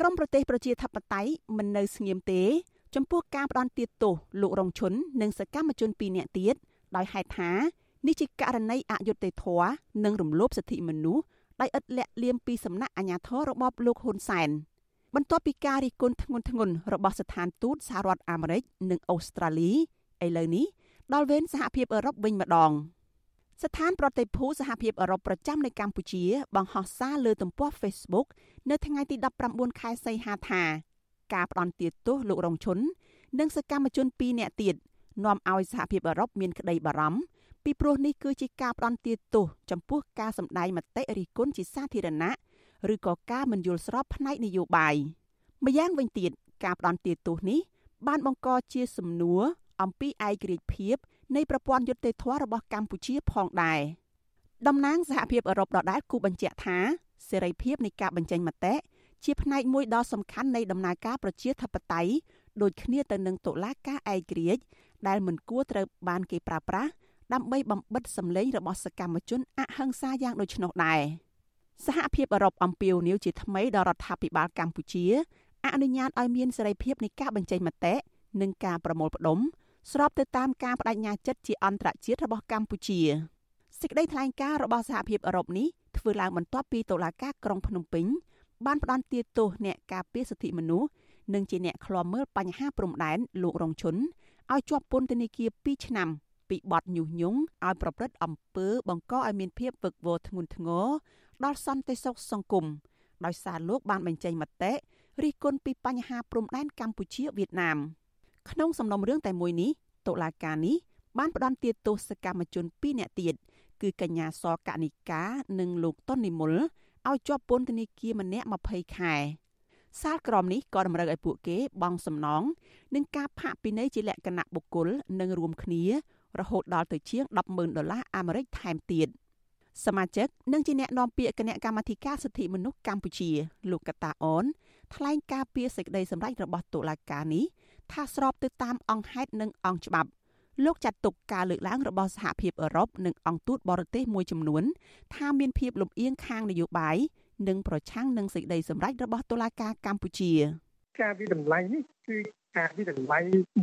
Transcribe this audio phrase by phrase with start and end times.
[0.00, 2.42] ក្រមប្រទេសប្រជាធិបតេយ្យមិននៅស្ងៀមទេ
[2.94, 6.54] ចំពោះការផ្ដន់ទាទោសលោករងឈុននិងសកម្មជន2នាក់ទៀត
[6.96, 7.50] ដោយហេតុថា
[8.06, 9.70] នេះជាករណីអយុត្តិធម៌
[10.04, 11.24] និងរំលោភសិទ្ធិមនុស្ស
[11.60, 14.48] ដោយឥតលាក់លៀមពីសំណាក់អាជ្ញាធររបបលោកហ៊ុនសែន
[15.14, 19.72] បន្ទាប់ពីការរិះគន់ធ្ងន់ធ្ងររបស់ស្ថានទូតសហរដ្ឋអាមេរិកនិងអូស្ត្រាលី
[20.24, 20.66] ឥឡូវនេះ
[21.12, 22.72] ដល់វេនសហភាពអឺរ៉ុបវិញម្ដង
[23.62, 26.24] ស្ថានប្រតិភូសហភាពអឺរ៉ុបប្រចាំនៅកម្ពុជា
[26.56, 28.26] បង្ហោះសារលើទំព័រ Facebook
[28.70, 29.16] នៅថ្ងៃទី
[29.48, 30.62] 19ខែសីហាថា
[31.34, 32.78] ការផ្ដន់ទាទោសលោករងឈុន
[33.38, 34.74] និងសកម្មជន2នាក់ទៀត
[35.24, 37.20] នាំឲ្យសហភាពអឺរ៉ុបមានក្តីបារម្ភ
[37.64, 42.32] ពីព្រោះនេះគឺជាការផ្ដន់ទាទោសចំពោះការសម្ដែងមតិរិះគន់ជាសាធារណៈ
[42.94, 44.94] ឬក៏ការមិនយល់ស្របផ្នែកនយោបាយ
[45.64, 46.30] ម្យ៉ាងវិញទៀត
[46.64, 47.60] ការផ្ដន់ទាទោសនេះ
[48.06, 49.42] បានបង្កជាសំណួរ
[49.82, 50.96] អំពីឯករាជ្យភាព
[51.36, 53.80] នៃប្រព័ន្ធយុត្តិធម៌របស់កម្ពុជាផងដែរ
[54.66, 56.78] តំណាងសហភាពអឺរ៉ុបដដែលគូបញ្ជាក់ថា
[57.28, 58.74] សេរីភាពនៃការបញ្ចេញមតិ
[59.24, 62.12] ជាផ្នែកមួយដ៏សំខាន់នៃដំណើរការប្រជាធិបតេយ្យ
[62.62, 64.62] ដូចគ្នាទៅនឹងតុលាការឯករាជ្យ
[65.08, 66.90] ដែលមិនគួរត្រូវបានគេប្រើប្រាស់
[67.32, 71.00] ដើម្បីបំបិតសម្លេងរបស់សកម្មជនអហិង្សាយ៉ាងដូច្នោះដែរ
[71.86, 75.04] សហភាពអឺរ៉ុបអំពាវនាវជាថ្មីដល់រដ្ឋាភិបាលកម្ពុជា
[75.66, 77.94] អនុញ្ញាតឲ្យមានសេរីភាពនៃការបញ្ចេញមតិ
[78.40, 79.38] និងការប្រមូលផ្ដុំ
[79.92, 83.00] ស្របទៅតាមការបដិញ្ញាចិត្តជាអន្តរជាតិរបស់កម្ពុជា
[83.80, 88.06] សេចក្តីថ្លែងការណ៍របស់សហភាពអឺរ៉ុបនេះធ្វើឡើងបន្ទាប់ពីតុលាការក្រុងភ្នំពេញ
[88.66, 90.88] បានផ្តន្ទាទោសអ្នកការពារសិទ្ធិមនុស្ស
[91.34, 93.96] និងជាអ្នកឃ្លាំមើលបញ្ហាព្រំដែនលោករងឈុន
[94.52, 96.08] ឲ្យជាប់ពន្ធនាគារ2ឆ្នាំ
[96.48, 100.86] ពីបទញុះញង់ឲ្យប្រព្រឹត្តអំពើបង្កឲ្យមានភាពវឹកវរធ្ងន់ធ្ងរ
[101.44, 102.64] ដល់សន្តិសុខសង្គម
[103.24, 104.72] ដោយសារលោកបានបញ្ចេញមតិ
[105.22, 107.78] រិះគន់ពីបញ្ហាព្រំដែនកម្ពុជាវៀតណាម
[108.50, 109.70] ក្នុងសំណុំរឿងតែមួយនេះ
[110.06, 110.76] តុលាការនេះ
[111.18, 113.34] បានផ្តន្ទាទោសសកម្មជន2នាក់ទៀត
[113.82, 115.24] គឺកញ្ញាសកនិកា
[115.60, 116.52] និងលោកតុននិមល
[117.08, 119.14] ឲ្យជាប់ពន្ធនាគារម្នាក់20ខែ
[120.02, 122.42] សាលក្រមនេះក៏តម្រូវឲ្យពួកគេបង់សំណង
[122.94, 124.88] និងការផាកពិន័យជាលក្ខណៈបុគ្គល
[125.20, 125.82] និងរួមគ្នា
[126.40, 129.08] រហូតដល់ទៅជាង100000ដុល្លារអាមេរិកថែមទៀត
[129.84, 133.30] សមាជិកនិងជាអ្នកនាំពាក្យគណៈកម្មាធិការសិទ្ធិមនុស្សកម្ពុជា
[133.70, 134.44] លោកកតាអន
[134.94, 137.44] ថ្លែងការពីសេចក្តីសម្រេចរបស់តុលាការនេះ
[137.92, 140.10] ថាស្របទៅតាមអង្គហេតុនិងអង្គច្បាប់
[140.64, 144.62] លោកចាត់ទុកការលើកឡើងរបស់សហភាពអឺរ៉ុបនិងអង្គទូតបរទេសមួយចំនួន
[145.14, 146.96] ថាមានភាពលំអៀងខាងនយោបាយ
[147.48, 150.32] និងប្រឆាំងនឹងសេចក្តីសម្រេចរបស់តុលាការកម្ពុជា
[151.00, 152.16] ការវិតម្លៃនេះគឺ
[152.56, 153.18] ការវិតម្លៃ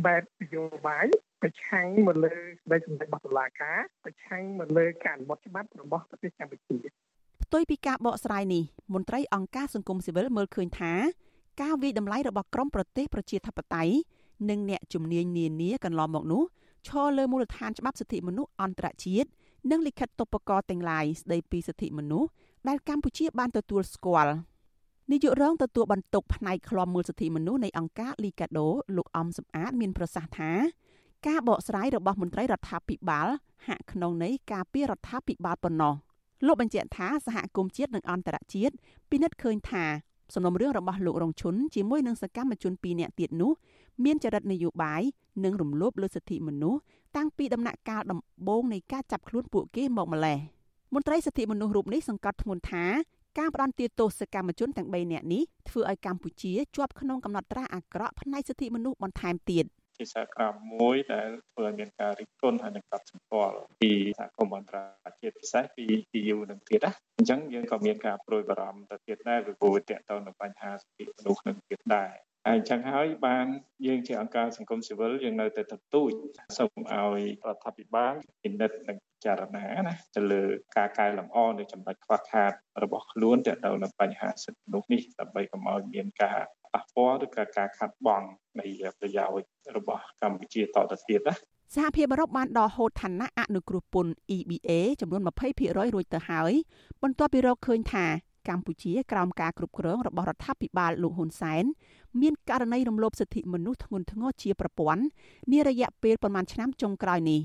[0.06, 1.06] បែបនយោបាយ
[1.42, 2.34] ប្រឆាំងមកលើ
[2.70, 6.78] សេចក្តីសម្រេចរបស់តុលាការប្រឆាំងមកលើការអនុវត្តច្បាប់របស់ប្រទេសកម្ពុជា
[7.42, 8.62] ផ្ទុយពីការបកស្រាយនេះ
[8.94, 10.92] មន្ត្រីអង្គការសង្គមស៊ីវិលមើលឃើញថា
[11.60, 13.94] ការវិតម្លៃរបស់ក្រមប្រទេសប្រជាធិបតេយ្យ
[14.50, 16.42] និងអ្នកជំនាញនានាកន្លងមកនោះ
[16.86, 19.28] ឈរលើមូលដ្ឋានច្បាប់សិទ្ធិមនុស្សអន្តរជាតិ
[19.70, 22.28] និងលិខិតតុបកទាំងឡាយស្តីពីសិទ្ធិមនុស្ស
[22.68, 24.34] ដែលកម្ពុជាបានទទួលស្គាល់
[25.10, 30.52] នាយករងទទួលបន្ទុកផ្នែកឃ្លាំមើលសិទ្ធិមនុស្សនៃអង្គការលីកាដូលោកអំសំអាត មានប្រសាសន៍ថា
[31.26, 33.28] ការបកស្រាយរបស់មន្ត្រីរដ្ឋាភិបាល
[33.66, 35.94] ហាក់ក្នុងន័យការពីរដ្ឋាភិបាលប៉ុណ្ណោះ
[36.46, 38.74] លោកបញ្ជាក់ថាសហគមន៍ជាតិនិងអន្តរជាតិ
[39.10, 39.84] ពិនិត្យឃើញថា
[40.34, 43.52] សំណុំរឿងរបស់លោករងឈុនជាមួយនឹងសកម្មជន2នាក់ទៀតនោះ
[44.04, 45.02] មានចរិតនយោបាយ
[45.44, 46.80] និងរំលោភលើសិទ្ធិមនុស្ស
[47.16, 50.38] តាំងពីដំណាក់កាលដំបូងនៃការចាប់ខ្លួនពួកគេមកម្លេះ
[50.94, 52.84] មន្ត្រីសិទ្ធិមនុស្សរូបនេះសង្កត់ធ្ងន់ថា
[53.38, 59.64] ការផ្ដន់ទាទោសកម្មជនទាំង3នាក់នេះធ្វើឲ្យកម្ពុជាជាប់ក្នុងកំណត់ត្រាអាក្រក់ផ្នែកសិទ្ធិមនុស្សបន្ថែមទៀត
[60.02, 64.78] ជាសារក្រមមួយដែលធ្វើឲ្យមានការរិះគន់ហើយនឹងកត់សម្គាល់ពីសហគមន៍អន្តរ
[65.20, 65.84] ជាតិពិសេសពី
[66.18, 72.12] EU នឹងទៀតណាអញ្ចឹងយើងក៏មានការប្រួយបារម្ភទៅទៀតដែរពីព្រោះតកតទៅនឹងបញ្ហាសិទ្ធិមនុស្សនឹងទៀតដែរ
[72.46, 73.46] ហើយអញ្ចឹងហើយបាន
[73.86, 76.10] យើងជាអង្គការសង្គមស៊ីវិលយើងនៅតែទទូច
[76.58, 80.42] សូមឲ្យរដ្ឋាភិបាលពិនិត្យនិងពិចារណាណាទៅលើ
[80.76, 82.52] ការកែលម្អនៅចំណុចខ្វះខាត
[82.82, 86.40] របស់ខ្លួនទាក់ទងនឹងបញ្ហាសិទ្ធិមនុស្សនេះដើម្បីកុំឲ្យមានការ
[86.74, 88.22] ប៉ះពាល់ឬក៏ការខាត់បង
[88.60, 88.66] នៃ
[88.98, 91.34] ប្រយោជន៍របស់កម្ពុជាតទៅទៀតណា
[91.74, 96.52] សហភាពអឺរ៉ុបបានដកហូតឋានៈអនុគ្រោះពន្ធ EBA ចំនួន20%រួចទៅហើយ
[97.02, 98.06] បន្ទាប់ពីរកឃើញថា
[98.48, 101.64] កម្ពុជាក្រោមការគ្រប់គ្រងរបស់រដ្ឋាភិបាលលោកហ៊ុនសែន
[102.20, 105.02] មានករណីរំលោភសិទ្ធិមនុស្សធ្ងន់ធ្ងរជាប្រព័ន្ធ
[105.52, 107.40] នារយៈពេលប្រមាណឆ្នាំចុងក្រោយនេះ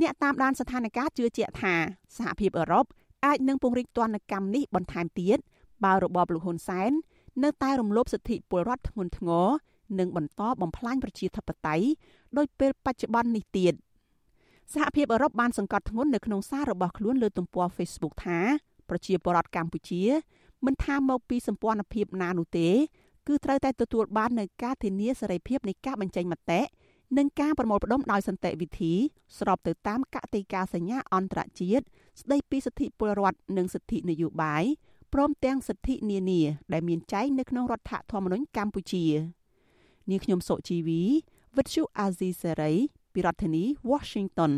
[0.00, 1.74] អ្នកតាមដានស្ថានភាពជឿជាក់ថា
[2.16, 2.84] សហភាពអឺរ៉ុប
[3.24, 5.38] អាចនឹងពង្រីកទណ្ឌកម្មនេះបន្ថែមទៀត
[5.84, 6.90] បើរបបលោកហ៊ុនសែន
[7.42, 9.48] នៅតែរំលោភសិទ្ធិពលរដ្ឋធ្ងន់ធ្ងរ
[9.98, 11.86] និងបន្តបំផ្លាញប្រជាធិបតេយ្យ
[12.36, 13.74] ដោយពេលបច្ចុប្បន្ននេះទៀត
[14.74, 18.38] សហភាពអឺរ៉ុបបានសង្កត់ធ្ងន់នៅក្នុងសាររបស់ខ្លួនលើទំព័រ Facebook ថា
[18.88, 20.02] ប្រជាពលរដ្ឋកម្ពុជា
[20.66, 22.68] មិនថាមកពីសម្ព័ន្ធភាពណានោះទេ
[23.28, 26.60] គឺត្រូវតែទទួលបាននូវការធានាសេរីភាពនៃការបញ្ចេញមតិ
[27.18, 28.92] និងការប្រមូលផ្ដុំដោយសន្តិវិធី
[29.38, 31.84] ស្របទៅតាមកតិកាសញ្ញាអន្តរជាតិ
[32.20, 34.64] ស្តីពីសិទ្ធិពលរដ្ឋនិងសិទ្ធិនយោបាយ
[35.12, 36.40] ព្រមទាំងសិទ្ធិនានា
[36.72, 39.04] ដែលមានចែងនៅក្នុងរដ្ឋធម្មនុញ្ញកម្ពុជា
[40.10, 41.02] នាងខ្ញុំសុជីវី
[41.56, 42.72] វិទ្យុអាស៊ីសេរី
[43.12, 44.52] ពីរដ្ឋធានី Washington